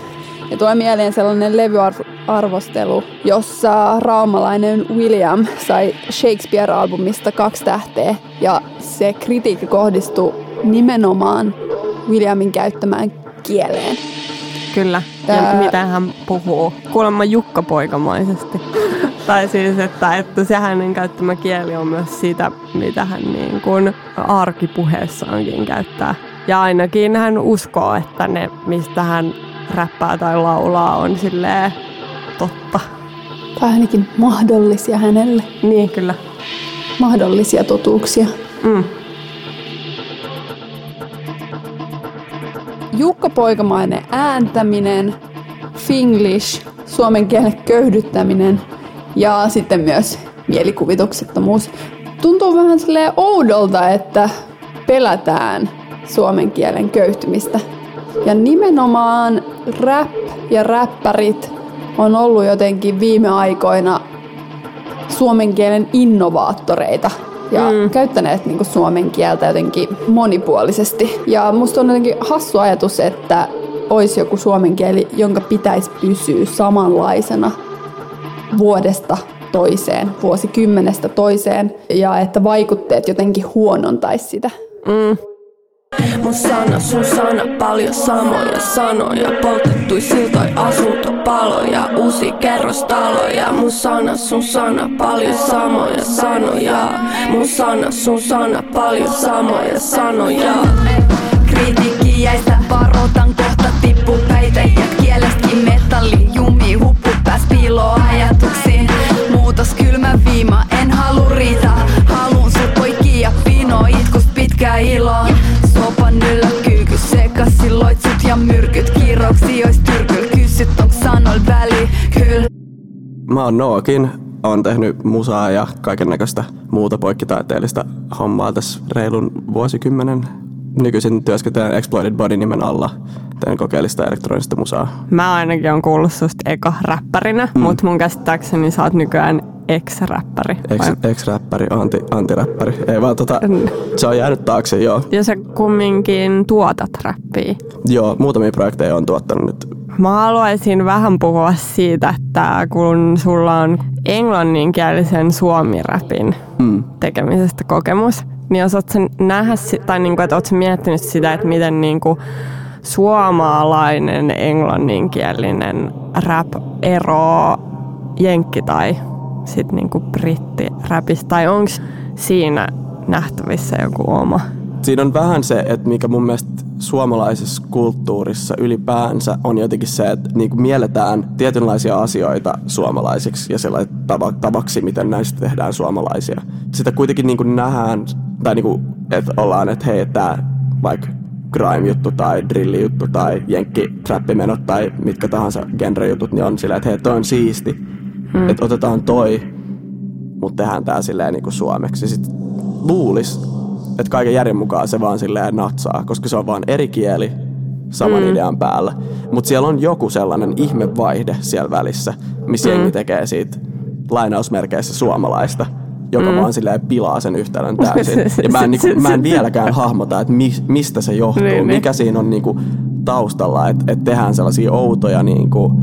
Tulee 0.58 0.74
mieleen 0.74 1.12
sellainen 1.12 1.56
levyarvostelu, 1.56 3.04
jossa 3.24 4.00
raumalainen 4.00 4.86
William 4.96 5.46
sai 5.66 5.94
Shakespeare-albumista 6.10 7.32
kaksi 7.32 7.64
tähteä. 7.64 8.14
Ja 8.40 8.60
se 8.78 9.12
kritiikki 9.12 9.66
kohdistui 9.66 10.34
nimenomaan 10.64 11.54
Williamin 12.10 12.52
käyttämään 12.52 13.12
kieleen. 13.42 13.96
Kyllä. 14.74 15.02
Tää- 15.26 15.52
Ja 15.52 15.64
miten 15.64 15.86
hän 15.88 16.12
puhuu. 16.26 16.72
Kuulemma 16.92 17.24
Jukka-poikamaisesti. 17.24 18.60
tai 19.26 19.48
siis, 19.48 19.78
että, 19.78 20.16
että 20.16 20.44
se 20.44 20.54
hänen 20.56 20.94
käyttämä 20.94 21.36
kieli 21.36 21.76
on 21.76 21.86
myös 21.86 22.20
sitä, 22.20 22.50
mitä 22.74 23.04
hän 23.04 23.22
niin 23.22 23.60
kuin 23.60 23.94
arkipuheessaankin 24.28 25.66
käyttää. 25.66 26.14
Ja 26.48 26.62
ainakin 26.62 27.16
hän 27.16 27.38
uskoo, 27.38 27.94
että 27.94 28.28
ne, 28.28 28.50
mistä 28.66 29.02
hän 29.02 29.34
räppää 29.74 30.18
tai 30.18 30.36
laulaa, 30.36 30.96
on 30.96 31.18
silleen 31.18 31.72
totta. 32.38 32.80
Tai 33.60 33.70
ainakin 33.70 34.08
mahdollisia 34.16 34.98
hänelle. 34.98 35.42
Niin, 35.62 35.90
kyllä. 35.90 36.14
Mahdollisia 36.98 37.64
totuuksia. 37.64 38.26
Mm. 38.62 38.84
Jukka 42.92 43.30
Poikamainen 43.30 44.02
ääntäminen, 44.10 45.14
finglish, 45.74 46.66
suomen 46.86 47.28
kielen 47.28 47.56
köyhdyttäminen 47.56 48.60
ja 49.16 49.48
sitten 49.48 49.80
myös 49.80 50.18
mielikuvituksettomuus. 50.48 51.70
Tuntuu 52.22 52.56
vähän 52.56 52.78
silleen 52.78 53.12
oudolta, 53.16 53.88
että 53.88 54.28
pelätään 54.86 55.70
suomen 56.04 56.50
kielen 56.50 56.90
köyhtymistä. 56.90 57.60
Ja 58.26 58.34
nimenomaan 58.34 59.42
rap 59.80 60.08
ja 60.50 60.62
räppärit 60.62 61.52
on 61.98 62.16
ollut 62.16 62.44
jotenkin 62.44 63.00
viime 63.00 63.28
aikoina 63.28 64.00
suomen 65.08 65.54
kielen 65.54 65.88
innovaattoreita 65.92 67.10
ja 67.52 67.70
mm. 67.70 67.90
käyttäneet 67.90 68.46
niin 68.46 68.56
kuin 68.56 68.68
suomen 68.68 69.10
kieltä 69.10 69.46
jotenkin 69.46 69.88
monipuolisesti. 70.08 71.20
Ja 71.26 71.52
musta 71.52 71.80
on 71.80 71.86
jotenkin 71.86 72.14
hassu 72.20 72.58
ajatus, 72.58 73.00
että 73.00 73.48
olisi 73.90 74.20
joku 74.20 74.36
suomen 74.36 74.76
kieli, 74.76 75.08
jonka 75.16 75.40
pitäisi 75.40 75.90
pysyä 76.00 76.44
samanlaisena 76.44 77.50
vuodesta 78.58 79.16
toiseen, 79.52 80.10
vuosikymmenestä 80.22 81.08
toiseen, 81.08 81.74
ja 81.90 82.20
että 82.20 82.44
vaikutteet 82.44 83.08
jotenkin 83.08 83.44
huonontaisi 83.54 84.28
sitä. 84.28 84.50
Mm. 84.86 85.37
Mun 86.22 86.34
sana, 86.34 86.80
sun 86.80 87.04
sana, 87.04 87.42
paljon 87.58 87.94
samoja 87.94 88.60
sanoja. 88.60 89.30
Poltettui 89.42 90.00
siltoi 90.00 90.52
asuntopaloja, 90.56 91.88
uusi 91.96 92.32
kerrostaloja 92.32 93.52
Mun 93.52 93.70
sana, 93.70 94.16
sun 94.16 94.42
sana, 94.42 94.90
paljon 94.98 95.38
samoja 95.38 96.04
sanoja. 96.04 96.88
Mun 97.28 97.48
sana, 97.48 97.90
sun 97.90 98.20
sana, 98.22 98.62
paljon 98.74 99.12
samoja 99.12 99.80
sanoja. 99.80 100.54
Kritiikki 101.46 102.22
jäistä 102.22 102.58
varoitan 102.70 103.34
kohta 103.34 103.68
tippu 103.80 104.12
päitäjät 104.28 104.94
kielestäkin 105.00 105.58
metalli 105.58 106.28
jumi 106.34 106.72
huppu 106.74 107.07
Nookin, 123.50 124.10
oon 124.42 124.62
tehnyt 124.62 125.04
musaa 125.04 125.50
ja 125.50 125.66
kaiken 125.80 126.08
näköistä 126.08 126.44
muuta 126.70 126.98
poikkitaiteellista 126.98 127.84
hommaa 128.18 128.52
tässä 128.52 128.80
reilun 128.92 129.30
vuosikymmenen. 129.52 130.20
Nykyisin 130.82 131.24
työskentelen 131.24 131.74
Exploited 131.74 132.14
Body-nimen 132.14 132.64
alla. 132.64 132.90
Teen 133.40 133.56
kokeellista 133.56 134.06
elektronista 134.06 134.56
musaa. 134.56 135.04
Mä 135.10 135.34
ainakin 135.34 135.72
on 135.72 135.82
kuullut 135.82 136.12
susta 136.12 136.50
eka 136.50 136.72
räppärinä, 136.82 137.48
mm. 137.54 137.60
mutta 137.60 137.86
mun 137.86 137.98
käsittääkseni 137.98 138.70
sä 138.70 138.82
oot 138.82 138.92
nykyään 138.92 139.42
ex-räppäri. 139.68 140.56
Ex, 140.70 140.80
ex-räppäri, 141.02 141.66
anti, 141.70 141.98
anti-räppäri. 142.10 142.74
Ei 142.88 143.00
vaan 143.00 143.16
tota, 143.16 143.40
se 143.96 144.06
on 144.06 144.18
jäänyt 144.18 144.44
taakse, 144.44 144.82
joo. 144.82 145.02
Ja 145.12 145.24
sä 145.24 145.36
kumminkin 145.36 146.46
tuotat 146.46 146.90
räppiä. 147.02 147.54
Joo, 147.84 148.16
muutamia 148.18 148.52
projekteja 148.52 148.96
on 148.96 149.06
tuottanut 149.06 149.46
nyt. 149.46 149.77
Mä 149.98 150.10
haluaisin 150.10 150.84
vähän 150.84 151.18
puhua 151.18 151.54
siitä, 151.54 152.14
että 152.16 152.66
kun 152.70 153.16
sulla 153.16 153.60
on 153.60 153.78
englanninkielisen 154.04 155.32
suomiräpin 155.32 156.34
mm. 156.58 156.84
tekemisestä 157.00 157.64
kokemus, 157.64 158.24
niin 158.48 158.60
jos 158.60 158.74
oot 158.74 158.88
sen 158.88 159.08
nähdä, 159.20 159.52
tai 159.86 159.98
niin 159.98 160.16
kuin, 160.16 160.24
että 160.24 160.36
oot 160.36 160.52
miettinyt 160.52 161.00
sitä, 161.00 161.34
että 161.34 161.46
miten 161.46 161.80
niin 161.80 162.00
kuin 162.00 162.18
suomalainen 162.82 164.30
englanninkielinen 164.36 165.92
rap 166.24 166.48
eroaa 166.82 167.58
jenkki- 168.20 168.62
tai 168.62 168.96
sit 169.44 169.72
niin 169.72 169.90
brittiräpistä, 170.12 171.28
tai 171.28 171.48
onko 171.48 171.70
siinä 172.14 172.68
nähtävissä 173.08 173.76
joku 173.82 174.04
oma? 174.06 174.40
Siinä 174.82 175.02
on 175.02 175.14
vähän 175.14 175.44
se, 175.44 175.64
että 175.66 175.88
mikä 175.88 176.08
mun 176.08 176.22
mielestä 176.22 176.50
suomalaisessa 176.78 177.62
kulttuurissa 177.70 178.54
ylipäänsä 178.58 179.38
on 179.44 179.58
jotenkin 179.58 179.88
se, 179.88 180.10
että 180.10 180.30
niin 180.34 180.50
kuin 180.50 180.62
mielletään 180.62 181.28
tietynlaisia 181.36 181.98
asioita 181.98 182.58
suomalaisiksi 182.66 183.52
ja 183.52 183.58
sellainen 183.58 183.94
tavaksi, 184.40 184.80
miten 184.80 185.10
näistä 185.10 185.40
tehdään 185.40 185.72
suomalaisia. 185.72 186.42
Sitä 186.74 186.92
kuitenkin 186.92 187.26
niin 187.26 187.36
kuin 187.36 187.56
nähdään, 187.56 188.04
tai 188.42 188.54
niin 188.54 188.62
kuin, 188.62 188.82
että 189.10 189.32
ollaan, 189.36 189.68
että 189.68 189.86
hei, 189.86 190.06
tämä 190.06 190.38
vaikka 190.82 191.08
grime-juttu 191.52 192.10
tai 192.10 192.48
drilli-juttu 192.48 193.08
tai 193.08 193.42
jenkki 193.48 193.88
trappimenot 194.04 194.66
tai 194.66 194.92
mitkä 195.04 195.28
tahansa 195.28 195.66
genre-jutut, 195.78 196.32
niin 196.32 196.44
on 196.44 196.58
silleen, 196.58 196.76
että 196.76 196.88
hei, 196.88 196.98
toi 196.98 197.16
on 197.16 197.24
siisti. 197.24 197.72
Hmm. 198.32 198.48
Että 198.48 198.64
otetaan 198.64 199.02
toi, 199.02 199.42
mutta 200.40 200.62
tehdään 200.62 200.84
tää 200.84 201.02
silleen 201.02 201.32
niin 201.32 201.42
kuin 201.42 201.52
suomeksi. 201.52 202.08
Sitten 202.08 202.34
luulis, 202.82 203.57
että 203.98 204.10
kaiken 204.10 204.34
järjen 204.34 204.56
mukaan 204.56 204.88
se 204.88 205.00
vaan 205.00 205.18
silleen 205.18 205.56
natsaa, 205.56 206.02
koska 206.06 206.28
se 206.28 206.36
on 206.36 206.46
vaan 206.46 206.62
eri 206.66 206.88
kieli 206.88 207.32
saman 207.90 208.22
mm. 208.22 208.28
idean 208.28 208.58
päällä. 208.58 208.92
Mutta 209.32 209.48
siellä 209.48 209.68
on 209.68 209.82
joku 209.82 210.10
sellainen 210.10 210.54
ihmevaihde 210.56 211.36
siellä 211.40 211.70
välissä, 211.70 212.14
missä 212.46 212.68
mm. 212.68 212.74
jengi 212.74 212.92
tekee 212.92 213.26
siitä 213.26 213.58
lainausmerkeissä 214.10 214.94
suomalaista, 214.94 215.66
joka 216.12 216.30
mm. 216.30 216.36
vaan 216.36 216.52
silleen 216.52 216.80
pilaa 216.80 217.20
sen 217.20 217.36
yhtälön 217.36 217.76
täysin. 217.76 218.18
Ja 218.42 218.48
mä 218.48 218.64
en, 218.64 218.70
niinku, 218.70 218.86
mä 219.00 219.14
en 219.14 219.22
vieläkään 219.22 219.74
hahmota, 219.74 220.20
että 220.20 220.32
mi, 220.32 220.52
mistä 220.68 221.00
se 221.00 221.14
johtuu, 221.14 221.42
niin, 221.42 221.54
niin. 221.54 221.66
mikä 221.66 221.92
siinä 221.92 222.18
on 222.18 222.30
niinku 222.30 222.60
taustalla, 223.04 223.68
että 223.68 223.84
et 223.92 224.04
tehdään 224.04 224.34
sellaisia 224.34 224.72
outoja 224.72 225.22
niinku, 225.22 225.80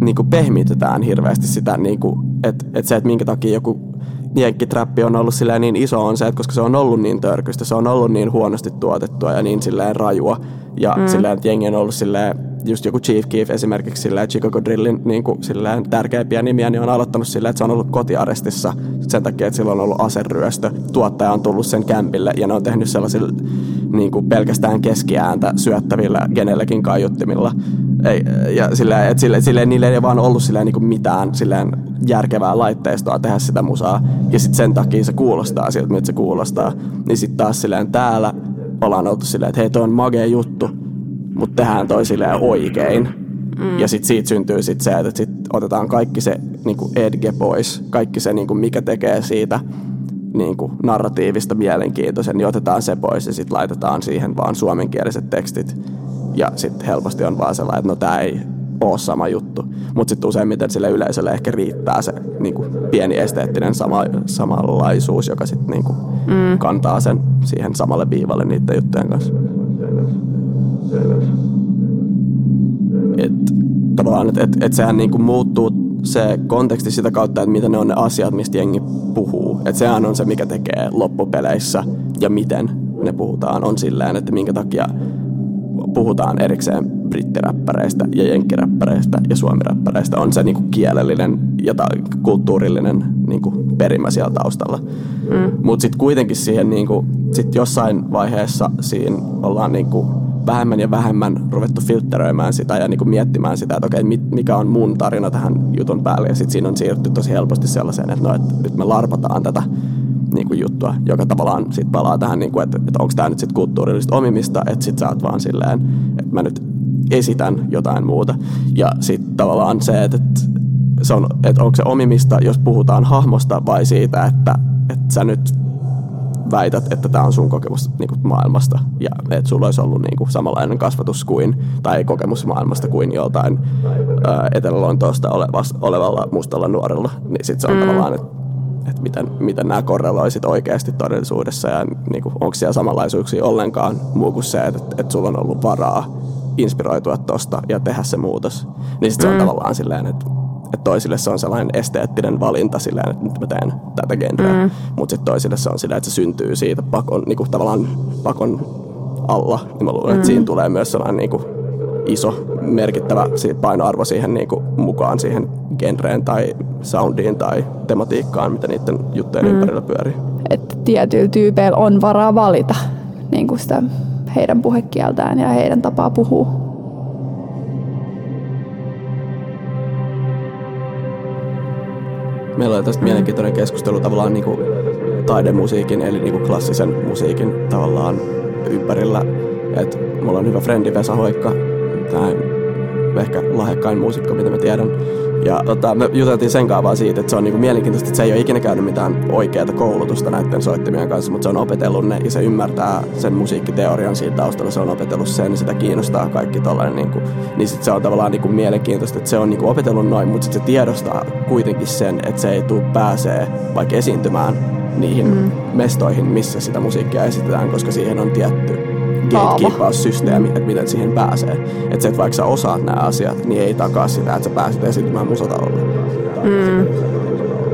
niinku 0.00 0.24
pehmitetään 0.24 1.02
hirveästi 1.02 1.46
sitä, 1.46 1.76
niinku, 1.76 2.18
että 2.44 2.66
et 2.74 2.84
se, 2.84 2.96
että 2.96 3.06
minkä 3.06 3.24
takia 3.24 3.54
joku 3.54 3.96
jenkkitrappi 4.36 5.02
on 5.02 5.16
ollut 5.16 5.34
silleen 5.34 5.60
niin 5.60 5.76
iso 5.76 6.06
on 6.06 6.16
se, 6.16 6.26
että 6.26 6.36
koska 6.36 6.52
se 6.52 6.60
on 6.60 6.76
ollut 6.76 7.00
niin 7.00 7.20
törkystä, 7.20 7.64
se 7.64 7.74
on 7.74 7.86
ollut 7.86 8.10
niin 8.10 8.32
huonosti 8.32 8.70
tuotettua 8.70 9.32
ja 9.32 9.42
niin 9.42 9.62
silleen 9.62 9.96
rajua. 9.96 10.40
Ja 10.80 10.94
mm. 10.98 11.08
silleen, 11.08 11.34
että 11.34 11.48
jengi 11.48 11.68
on 11.68 11.74
ollut 11.74 11.94
silleen, 11.94 12.38
just 12.64 12.84
joku 12.84 13.00
Chief 13.00 13.24
Keef 13.28 13.50
esimerkiksi 13.50 14.02
silleen, 14.02 14.28
Chicago 14.28 14.64
Drillin 14.64 15.00
niin 15.04 15.24
kuin, 15.24 15.42
silleen, 15.42 15.90
tärkeimpiä 15.90 16.42
nimiä, 16.42 16.70
niin 16.70 16.82
on 16.82 16.88
aloittanut 16.88 17.28
silleen, 17.28 17.50
että 17.50 17.58
se 17.58 17.64
on 17.64 17.70
ollut 17.70 17.90
kotiarestissa 17.90 18.72
sen 19.08 19.22
takia, 19.22 19.46
että 19.46 19.56
sillä 19.56 19.72
on 19.72 19.80
ollut 19.80 20.00
aseryöstö. 20.00 20.70
Tuottaja 20.92 21.32
on 21.32 21.40
tullut 21.40 21.66
sen 21.66 21.84
kämpille 21.84 22.32
ja 22.36 22.46
ne 22.46 22.54
on 22.54 22.62
tehnyt 22.62 22.88
sellaisilla 22.88 23.32
niin 23.92 24.10
kuin 24.10 24.28
pelkästään 24.28 24.80
keskiääntä 24.80 25.52
syöttävillä 25.56 26.28
genellekin 26.34 26.82
kaiuttimilla. 26.82 27.52
Ei, 28.04 28.24
ja 28.56 28.76
silleen, 28.76 29.08
että 29.10 29.20
silleen, 29.20 29.42
silleen, 29.42 29.68
niille 29.68 29.88
ei 29.88 30.02
vaan 30.02 30.18
ollut 30.18 30.42
silleen, 30.42 30.64
niin 30.64 30.72
kuin 30.72 30.84
mitään 30.84 31.34
silleen, 31.34 31.72
järkevää 32.06 32.58
laitteistoa 32.58 33.18
tehdä 33.18 33.38
sitä 33.38 33.62
musaa. 33.62 34.02
Ja 34.30 34.38
sitten 34.38 34.56
sen 34.56 34.74
takia 34.74 35.04
se 35.04 35.12
kuulostaa 35.12 35.70
siltä, 35.70 35.88
miltä 35.88 36.06
se 36.06 36.12
kuulostaa. 36.12 36.72
Niin 37.08 37.16
sitten 37.16 37.36
taas 37.36 37.60
silleen 37.60 37.92
täällä 37.92 38.34
ollaan 38.80 39.06
oltu 39.06 39.26
silleen, 39.26 39.48
että 39.48 39.60
hei 39.60 39.70
toi 39.70 39.82
on 39.82 39.92
magea 39.92 40.26
juttu, 40.26 40.70
mutta 41.34 41.62
tehdään 41.62 41.88
toi 41.88 42.04
silleen 42.04 42.40
oikein. 42.40 43.08
Mm. 43.58 43.78
Ja 43.78 43.88
sitten 43.88 44.06
siitä 44.06 44.28
syntyy 44.28 44.62
sit 44.62 44.80
se, 44.80 44.92
että 44.92 45.12
sit 45.14 45.30
otetaan 45.52 45.88
kaikki 45.88 46.20
se 46.20 46.40
niinku 46.64 46.90
edge 46.96 47.32
pois, 47.32 47.84
kaikki 47.90 48.20
se 48.20 48.32
niinku 48.32 48.54
mikä 48.54 48.82
tekee 48.82 49.22
siitä 49.22 49.60
niinku 50.34 50.70
narratiivista 50.82 51.54
mielenkiintoisen, 51.54 52.36
niin 52.36 52.46
otetaan 52.46 52.82
se 52.82 52.96
pois 52.96 53.26
ja 53.26 53.32
sitten 53.32 53.56
laitetaan 53.56 54.02
siihen 54.02 54.36
vaan 54.36 54.54
suomenkieliset 54.54 55.30
tekstit. 55.30 55.76
Ja 56.36 56.52
sitten 56.56 56.86
helposti 56.86 57.24
on 57.24 57.38
vaan 57.38 57.54
sellainen, 57.54 57.78
että 57.78 57.88
no 57.88 57.96
tämä 57.96 58.18
ei 58.18 58.40
ole 58.80 58.98
sama 58.98 59.28
juttu. 59.28 59.64
Mutta 59.94 60.10
sitten 60.10 60.28
useimmiten 60.28 60.70
sille 60.70 60.90
yleisölle 60.90 61.30
ehkä 61.30 61.50
riittää 61.50 62.02
se 62.02 62.12
niinku, 62.40 62.66
pieni 62.90 63.18
esteettinen 63.18 63.74
sama, 63.74 64.04
samanlaisuus, 64.26 65.28
joka 65.28 65.46
sitten 65.46 65.66
niinku, 65.66 65.92
mm. 66.26 66.58
kantaa 66.58 67.00
sen 67.00 67.20
siihen 67.44 67.74
samalle 67.74 68.10
viivalle 68.10 68.44
niiden 68.44 68.76
juttujen 68.76 69.08
kanssa. 69.08 69.32
Et, 73.18 73.32
tavallaan, 73.96 74.28
että 74.28 74.42
et, 74.42 74.56
et 74.60 74.72
sehän 74.72 74.96
niinku 74.96 75.18
muuttuu 75.18 75.70
se 76.02 76.38
konteksti 76.46 76.90
sitä 76.90 77.10
kautta, 77.10 77.42
että 77.42 77.52
mitä 77.52 77.68
ne 77.68 77.78
on 77.78 77.88
ne 77.88 77.94
asiat, 77.96 78.34
mistä 78.34 78.58
jengi 78.58 78.82
puhuu. 79.14 79.58
Että 79.58 79.78
sehän 79.78 80.06
on 80.06 80.16
se, 80.16 80.24
mikä 80.24 80.46
tekee 80.46 80.88
loppupeleissä 80.92 81.84
ja 82.20 82.30
miten 82.30 82.70
ne 83.02 83.12
puhutaan, 83.12 83.64
on 83.64 83.78
silleen, 83.78 84.16
että 84.16 84.32
minkä 84.32 84.52
takia 84.52 84.88
puhutaan 85.96 86.42
erikseen 86.42 86.90
brittiräppäreistä 86.90 88.04
ja 88.14 88.28
jenkkiräppäreistä 88.28 89.18
ja 89.28 89.36
suomiräppäreistä. 89.36 90.18
On 90.18 90.32
se 90.32 90.42
niinku 90.42 90.62
kielellinen 90.70 91.38
ja 91.62 91.74
ta- 91.74 91.86
kulttuurillinen 92.22 93.04
niinku 93.26 93.50
perimä 93.78 94.10
siellä 94.10 94.30
taustalla. 94.30 94.78
Mm. 94.78 95.52
Mutta 95.62 95.82
sitten 95.82 95.98
kuitenkin 95.98 96.36
siihen 96.36 96.70
niinku, 96.70 97.06
sit 97.32 97.54
jossain 97.54 98.12
vaiheessa 98.12 98.70
siinä 98.80 99.16
ollaan 99.42 99.72
niinku 99.72 100.06
vähemmän 100.46 100.80
ja 100.80 100.90
vähemmän 100.90 101.48
ruvettu 101.50 101.80
filtteröimään 101.80 102.52
sitä 102.52 102.76
ja 102.76 102.88
niinku 102.88 103.04
miettimään 103.04 103.56
sitä, 103.56 103.74
että 103.74 103.86
okei, 103.86 104.04
mikä 104.30 104.56
on 104.56 104.66
mun 104.66 104.98
tarina 104.98 105.30
tähän 105.30 105.70
jutun 105.76 106.02
päälle. 106.02 106.28
Ja 106.28 106.34
sitten 106.34 106.52
siinä 106.52 106.68
on 106.68 106.76
siirrytty 106.76 107.10
tosi 107.10 107.30
helposti 107.30 107.68
sellaiseen, 107.68 108.10
että 108.10 108.28
no, 108.28 108.34
et 108.34 108.62
nyt 108.62 108.76
me 108.76 108.84
larpataan 108.84 109.42
tätä 109.42 109.62
niin 110.36 110.48
kuin 110.48 110.60
juttua, 110.60 110.94
joka 111.04 111.26
tavallaan 111.26 111.72
sit 111.72 111.92
palaa 111.92 112.18
tähän, 112.18 112.38
niin 112.38 112.52
kuin, 112.52 112.62
että, 112.62 112.78
että 112.78 113.02
onko 113.02 113.12
tämä 113.16 113.28
nyt 113.28 113.38
sit 113.38 113.52
kulttuurillista 113.52 114.16
omimista, 114.16 114.62
että 114.66 114.84
sit 114.84 114.98
sä 114.98 115.08
oot 115.08 115.22
vaan 115.22 115.40
silleen, 115.40 115.82
että 116.18 116.34
mä 116.34 116.42
nyt 116.42 116.62
esitän 117.10 117.68
jotain 117.70 118.06
muuta. 118.06 118.34
Ja 118.74 118.92
sitten 119.00 119.36
tavallaan 119.36 119.80
se, 119.80 120.04
että, 120.04 120.16
että 120.16 120.40
se 121.02 121.14
on, 121.14 121.26
että 121.44 121.64
onko 121.64 121.76
se 121.76 121.82
omimista, 121.84 122.38
jos 122.40 122.58
puhutaan 122.58 123.04
hahmosta 123.04 123.62
vai 123.66 123.86
siitä, 123.86 124.24
että, 124.24 124.54
että 124.90 125.14
sä 125.14 125.24
nyt 125.24 125.54
väität, 126.50 126.92
että 126.92 127.08
tämä 127.08 127.24
on 127.24 127.32
sun 127.32 127.48
kokemus 127.48 127.90
niin 127.98 128.08
kuin 128.08 128.20
maailmasta 128.22 128.78
ja 129.00 129.10
että 129.30 129.48
sulla 129.48 129.66
olisi 129.66 129.80
ollut 129.80 130.02
niin 130.02 130.16
kuin 130.16 130.30
samanlainen 130.30 130.78
kasvatus 130.78 131.24
kuin, 131.24 131.64
tai 131.82 132.04
kokemus 132.04 132.46
maailmasta 132.46 132.88
kuin 132.88 133.12
joltain 133.12 133.58
Etelä-Lontoosta 134.54 135.30
olevalla 135.80 136.28
mustalla 136.32 136.68
nuorella, 136.68 137.10
niin 137.28 137.44
sitten 137.44 137.60
se 137.60 137.66
on 137.66 137.74
mm. 137.74 137.80
tavallaan, 137.80 138.14
että 138.14 138.35
että 138.88 139.02
miten, 139.02 139.30
miten 139.38 139.68
nämä 139.68 139.82
korreloisit 139.82 140.44
oikeasti 140.44 140.92
todellisuudessa 140.92 141.68
ja 141.68 141.84
niin 141.84 142.22
kuin, 142.22 142.32
onko 142.40 142.54
siellä 142.54 142.72
samanlaisuuksia 142.72 143.44
ollenkaan 143.44 144.00
muu 144.14 144.32
kuin 144.32 144.44
se, 144.44 144.60
että, 144.60 144.80
että 144.98 145.12
sulla 145.12 145.28
on 145.28 145.44
ollut 145.44 145.62
varaa 145.62 146.16
inspiroitua 146.56 147.16
tosta 147.16 147.62
ja 147.68 147.80
tehdä 147.80 148.02
se 148.02 148.16
muutos. 148.16 148.68
Niin 149.00 149.12
sitten 149.12 149.28
se 149.28 149.28
on 149.28 149.34
mm. 149.34 149.46
tavallaan 149.46 149.74
silleen, 149.74 150.06
että 150.06 150.26
että 150.66 150.84
toisille 150.84 151.18
se 151.18 151.30
on 151.30 151.38
sellainen 151.38 151.70
esteettinen 151.72 152.40
valinta 152.40 152.78
silleen, 152.78 153.10
että 153.10 153.24
nyt 153.24 153.40
mä 153.40 153.46
teen 153.46 153.72
tätä 153.96 154.16
genreä. 154.16 154.64
Mm. 154.64 154.70
Mutta 154.96 155.12
sitten 155.12 155.24
toisille 155.24 155.56
se 155.56 155.70
on 155.70 155.78
silleen, 155.78 155.98
että 155.98 156.10
se 156.10 156.14
syntyy 156.14 156.56
siitä 156.56 156.82
pakon, 156.82 157.22
niinku, 157.26 157.46
tavallaan 157.50 157.88
pakon 158.22 158.66
alla. 159.28 159.60
Niin 159.74 159.84
mä 159.84 159.92
luulen, 159.92 160.10
mm. 160.10 160.16
että 160.16 160.26
siinä 160.26 160.44
tulee 160.44 160.68
myös 160.68 160.92
sellainen 160.92 161.16
niinku, 161.16 161.55
iso 162.06 162.46
merkittävä 162.60 163.26
painoarvo 163.60 164.04
siihen 164.04 164.34
niinku, 164.34 164.62
mukaan 164.76 165.18
siihen 165.18 165.48
genreen 165.78 166.24
tai 166.24 166.54
soundiin 166.82 167.36
tai 167.36 167.64
tematiikkaan, 167.86 168.52
mitä 168.52 168.68
niiden 168.68 168.98
juttujen 169.12 169.46
mm. 169.46 169.52
ympärillä 169.52 169.82
pyörii. 169.82 170.14
Että 170.50 170.76
tietyillä 170.84 171.28
tyypeillä 171.28 171.76
on 171.76 172.00
varaa 172.00 172.34
valita 172.34 172.74
niin 173.30 173.46
kuin 173.46 173.58
sitä 173.58 173.82
heidän 174.36 174.62
puhekieltään 174.62 175.38
ja 175.38 175.48
heidän 175.48 175.82
tapaa 175.82 176.10
puhua. 176.10 176.66
Meillä 182.56 182.76
oli 182.76 182.84
tästä 182.84 183.04
mielenkiintoinen 183.04 183.52
keskustelu 183.52 184.00
tavallaan 184.00 184.32
niin 184.32 184.44
kuin 184.44 184.58
taidemusiikin 185.26 186.02
eli 186.02 186.18
niin 186.18 186.32
kuin 186.32 186.46
klassisen 186.46 186.94
musiikin 187.08 187.52
tavallaan 187.70 188.16
ympärillä. 188.70 189.22
Et 189.76 189.98
mulla 190.22 190.38
on 190.38 190.46
hyvä 190.46 190.60
frendi 190.60 190.94
Vesa 190.94 191.14
Hoikka, 191.14 191.52
tämä 192.10 192.32
ehkä 193.20 193.42
lahjakkain 193.52 193.98
muusikko, 193.98 194.34
mitä 194.34 194.50
mä 194.50 194.58
tiedän. 194.58 194.90
Ja 195.44 195.62
tota, 195.66 195.94
me 195.94 196.10
juteltiin 196.12 196.50
sen 196.50 196.68
vaan 196.68 196.96
siitä, 196.96 197.20
että 197.20 197.30
se 197.30 197.36
on 197.36 197.44
niinku 197.44 197.58
mielenkiintoista, 197.58 198.08
että 198.08 198.16
se 198.16 198.22
ei 198.22 198.32
ole 198.32 198.40
ikinä 198.40 198.60
käynyt 198.60 198.84
mitään 198.84 199.24
oikeaa 199.32 199.66
koulutusta 199.66 200.30
näiden 200.30 200.62
soittimien 200.62 201.08
kanssa, 201.08 201.32
mutta 201.32 201.42
se 201.42 201.48
on 201.48 201.56
opetellut 201.56 202.08
ne 202.08 202.18
ja 202.24 202.30
se 202.30 202.42
ymmärtää 202.42 203.02
sen 203.18 203.32
musiikkiteorian 203.32 204.16
siitä 204.16 204.36
taustalla, 204.36 204.70
se 204.70 204.80
on 204.80 204.90
opetellut 204.90 205.28
sen 205.28 205.50
ja 205.52 205.56
sitä 205.56 205.74
kiinnostaa 205.74 206.28
kaikki 206.28 206.60
tollainen. 206.60 206.96
Niinku, 206.96 207.20
niin 207.56 207.68
sit 207.68 207.82
se 207.82 207.90
on 207.92 208.02
tavallaan 208.02 208.32
niinku 208.32 208.48
mielenkiintoista, 208.48 209.18
että 209.18 209.30
se 209.30 209.38
on 209.38 209.50
niinku 209.50 209.68
opetellut 209.68 210.08
noin, 210.08 210.28
mutta 210.28 210.44
sitten 210.44 210.60
se 210.60 210.66
tiedostaa 210.66 211.24
kuitenkin 211.48 211.86
sen, 211.86 212.20
että 212.26 212.40
se 212.40 212.50
ei 212.52 212.62
tule 212.62 212.82
pääsee 212.92 213.48
vaikka 213.74 213.96
esiintymään 213.96 214.54
niihin 214.96 215.26
mm. 215.26 215.50
mestoihin, 215.74 216.26
missä 216.26 216.60
sitä 216.60 216.80
musiikkia 216.80 217.24
esitetään, 217.24 217.70
koska 217.70 217.92
siihen 217.92 218.18
on 218.18 218.30
tietty 218.30 218.95
gatekeepaussysteemi, 219.30 220.48
että 220.48 220.60
miten 220.60 220.88
siihen 220.88 221.12
pääsee. 221.12 221.52
Että 221.90 222.00
se, 222.00 222.08
että 222.08 222.18
vaikka 222.18 222.36
sä 222.36 222.44
osaat 222.44 222.84
nämä 222.84 223.00
asiat, 223.00 223.44
niin 223.44 223.62
ei 223.62 223.74
takaa 223.74 224.08
sitä, 224.08 224.34
että 224.34 224.48
sä 224.48 224.54
pääset 224.54 224.84
esiintymään 224.84 225.26
musatalolle. 225.26 225.80
Mm. 226.42 226.86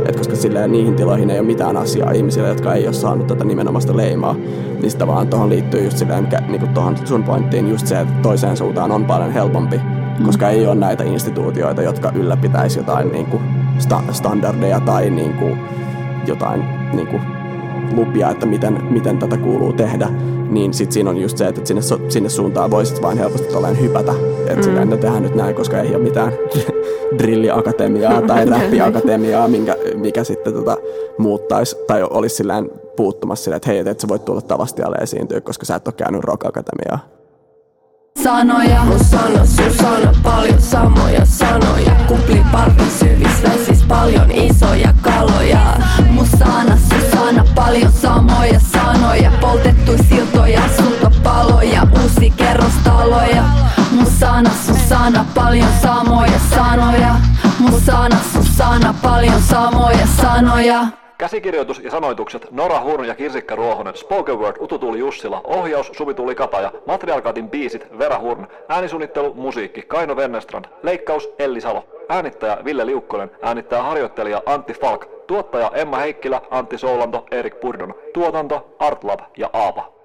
Et 0.07 0.17
koska 0.17 0.37
silleen 0.37 0.73
niihin 0.73 0.95
tiloihin 0.95 1.31
ei 1.31 1.39
ole 1.39 1.47
mitään 1.47 1.77
asiaa 1.77 2.11
ihmisille, 2.11 2.49
jotka 2.49 2.75
ei 2.75 2.87
ole 2.87 2.93
saanut 2.93 3.27
tätä 3.27 3.45
nimenomaista 3.45 3.97
leimaa, 3.97 4.35
niin 4.81 4.91
sitä 4.91 5.07
vaan 5.07 5.29
tuohon 5.29 5.49
liittyy 5.49 5.85
just 5.85 5.97
silleen, 5.97 6.25
mikä, 6.25 6.39
niin 6.49 6.61
kuin 6.61 6.75
tuohon 6.75 6.97
sun 7.05 7.25
pointtiin 7.25 7.71
just 7.71 7.87
se, 7.87 8.01
että 8.01 8.15
toiseen 8.23 8.57
suuntaan 8.57 8.93
on 8.93 9.05
paljon 9.05 9.33
helpompi, 9.33 9.81
mm. 10.19 10.27
koska 10.27 10.49
ei 10.49 10.67
ole 10.67 10.75
näitä 10.75 11.05
instituutioita, 11.05 11.83
jotka 11.83 12.13
ylläpitäisi 12.15 12.79
jotain 12.79 13.13
niin 13.13 13.27
kuin 13.27 13.43
sta- 13.79 14.13
standardeja 14.13 14.81
tai 14.81 15.11
niin 15.11 15.33
kuin 15.33 15.59
jotain 16.27 16.65
niin 16.93 17.07
kuin 17.07 17.23
lupia, 17.93 18.31
että 18.31 18.47
miten, 18.47 18.85
miten 18.91 19.19
tätä 19.19 19.37
kuuluu 19.37 19.73
tehdä, 19.73 20.09
niin 20.51 20.75
sit 20.75 20.93
siinä 20.93 21.11
on 21.11 21.17
just 21.17 21.39
se, 21.39 21.49
että 21.49 21.61
sinne, 21.65 21.83
sinne 22.09 22.29
suuntaan 22.29 22.71
voisit 22.71 23.03
vain 23.03 23.19
helposti 23.19 23.53
tolleen 23.53 23.81
hypätä. 23.81 24.13
Että 24.41 24.55
mm. 24.55 24.63
silleen, 24.63 24.89
tehdään 24.89 25.23
nyt 25.23 25.35
näin, 25.35 25.55
koska 25.55 25.81
ei 25.81 25.95
ole 25.95 26.03
mitään 26.03 26.33
drilliakatemiaa 27.19 28.23
tai 28.23 28.45
räppiakatemiaa, 28.51 29.49
minkä, 29.49 29.77
mikä 29.95 30.25
sitten 30.25 30.53
tota, 30.55 30.77
muuttaisi 31.19 31.77
tai 31.87 32.03
olisi 32.03 32.37
silleen 32.37 32.71
puuttumassa 32.97 33.45
silleen, 33.45 33.57
että 33.57 33.71
hei, 33.71 33.79
et 33.87 34.01
sä 34.01 34.09
voit 34.09 34.25
tulla 34.25 34.41
Tavastialle 34.41 34.97
esiintyä, 34.97 35.41
koska 35.41 35.65
sä 35.65 35.75
et 35.75 35.89
ole 35.89 35.95
käynyt 35.97 36.25
rock-akatemiaa. 36.25 36.99
Sanoja, 38.23 38.83
Käsikirjoitus 61.33 61.79
ja 61.79 61.91
sanoitukset 61.91 62.51
Nora 62.51 62.81
Hurn 62.81 63.05
ja 63.05 63.15
Kirsikka 63.15 63.55
Ruohonen, 63.55 63.97
Spoken 63.97 64.39
Word 64.39 64.57
Ututuuli 64.61 64.99
Jussila, 64.99 65.41
ohjaus 65.45 65.91
Suvi 65.97 66.35
Kataja, 66.35 66.73
Materialkatin 66.87 67.51
biisit 67.51 67.99
Vera 67.99 68.19
Hurn, 68.19 68.47
äänisuunnittelu, 68.69 69.35
musiikki 69.35 69.83
Kaino 69.83 70.17
Vennestrand, 70.17 70.65
leikkaus 70.83 71.35
Elli 71.39 71.61
Salo, 71.61 71.85
äänittäjä 72.09 72.59
Ville 72.65 72.87
Liukkonen, 72.87 73.31
äänittäjä 73.43 73.83
harjoittelija 73.83 74.43
Antti 74.47 74.75
Falk, 74.75 75.27
tuottaja 75.27 75.71
Emma 75.75 75.97
Heikkilä, 75.97 76.41
Antti 76.51 76.79
Soulanto, 76.79 77.27
Erik 77.31 77.61
Purdon, 77.61 77.95
tuotanto 78.15 78.75
Artlab 78.79 79.21
ja 79.37 79.51
Aapa. 79.53 80.02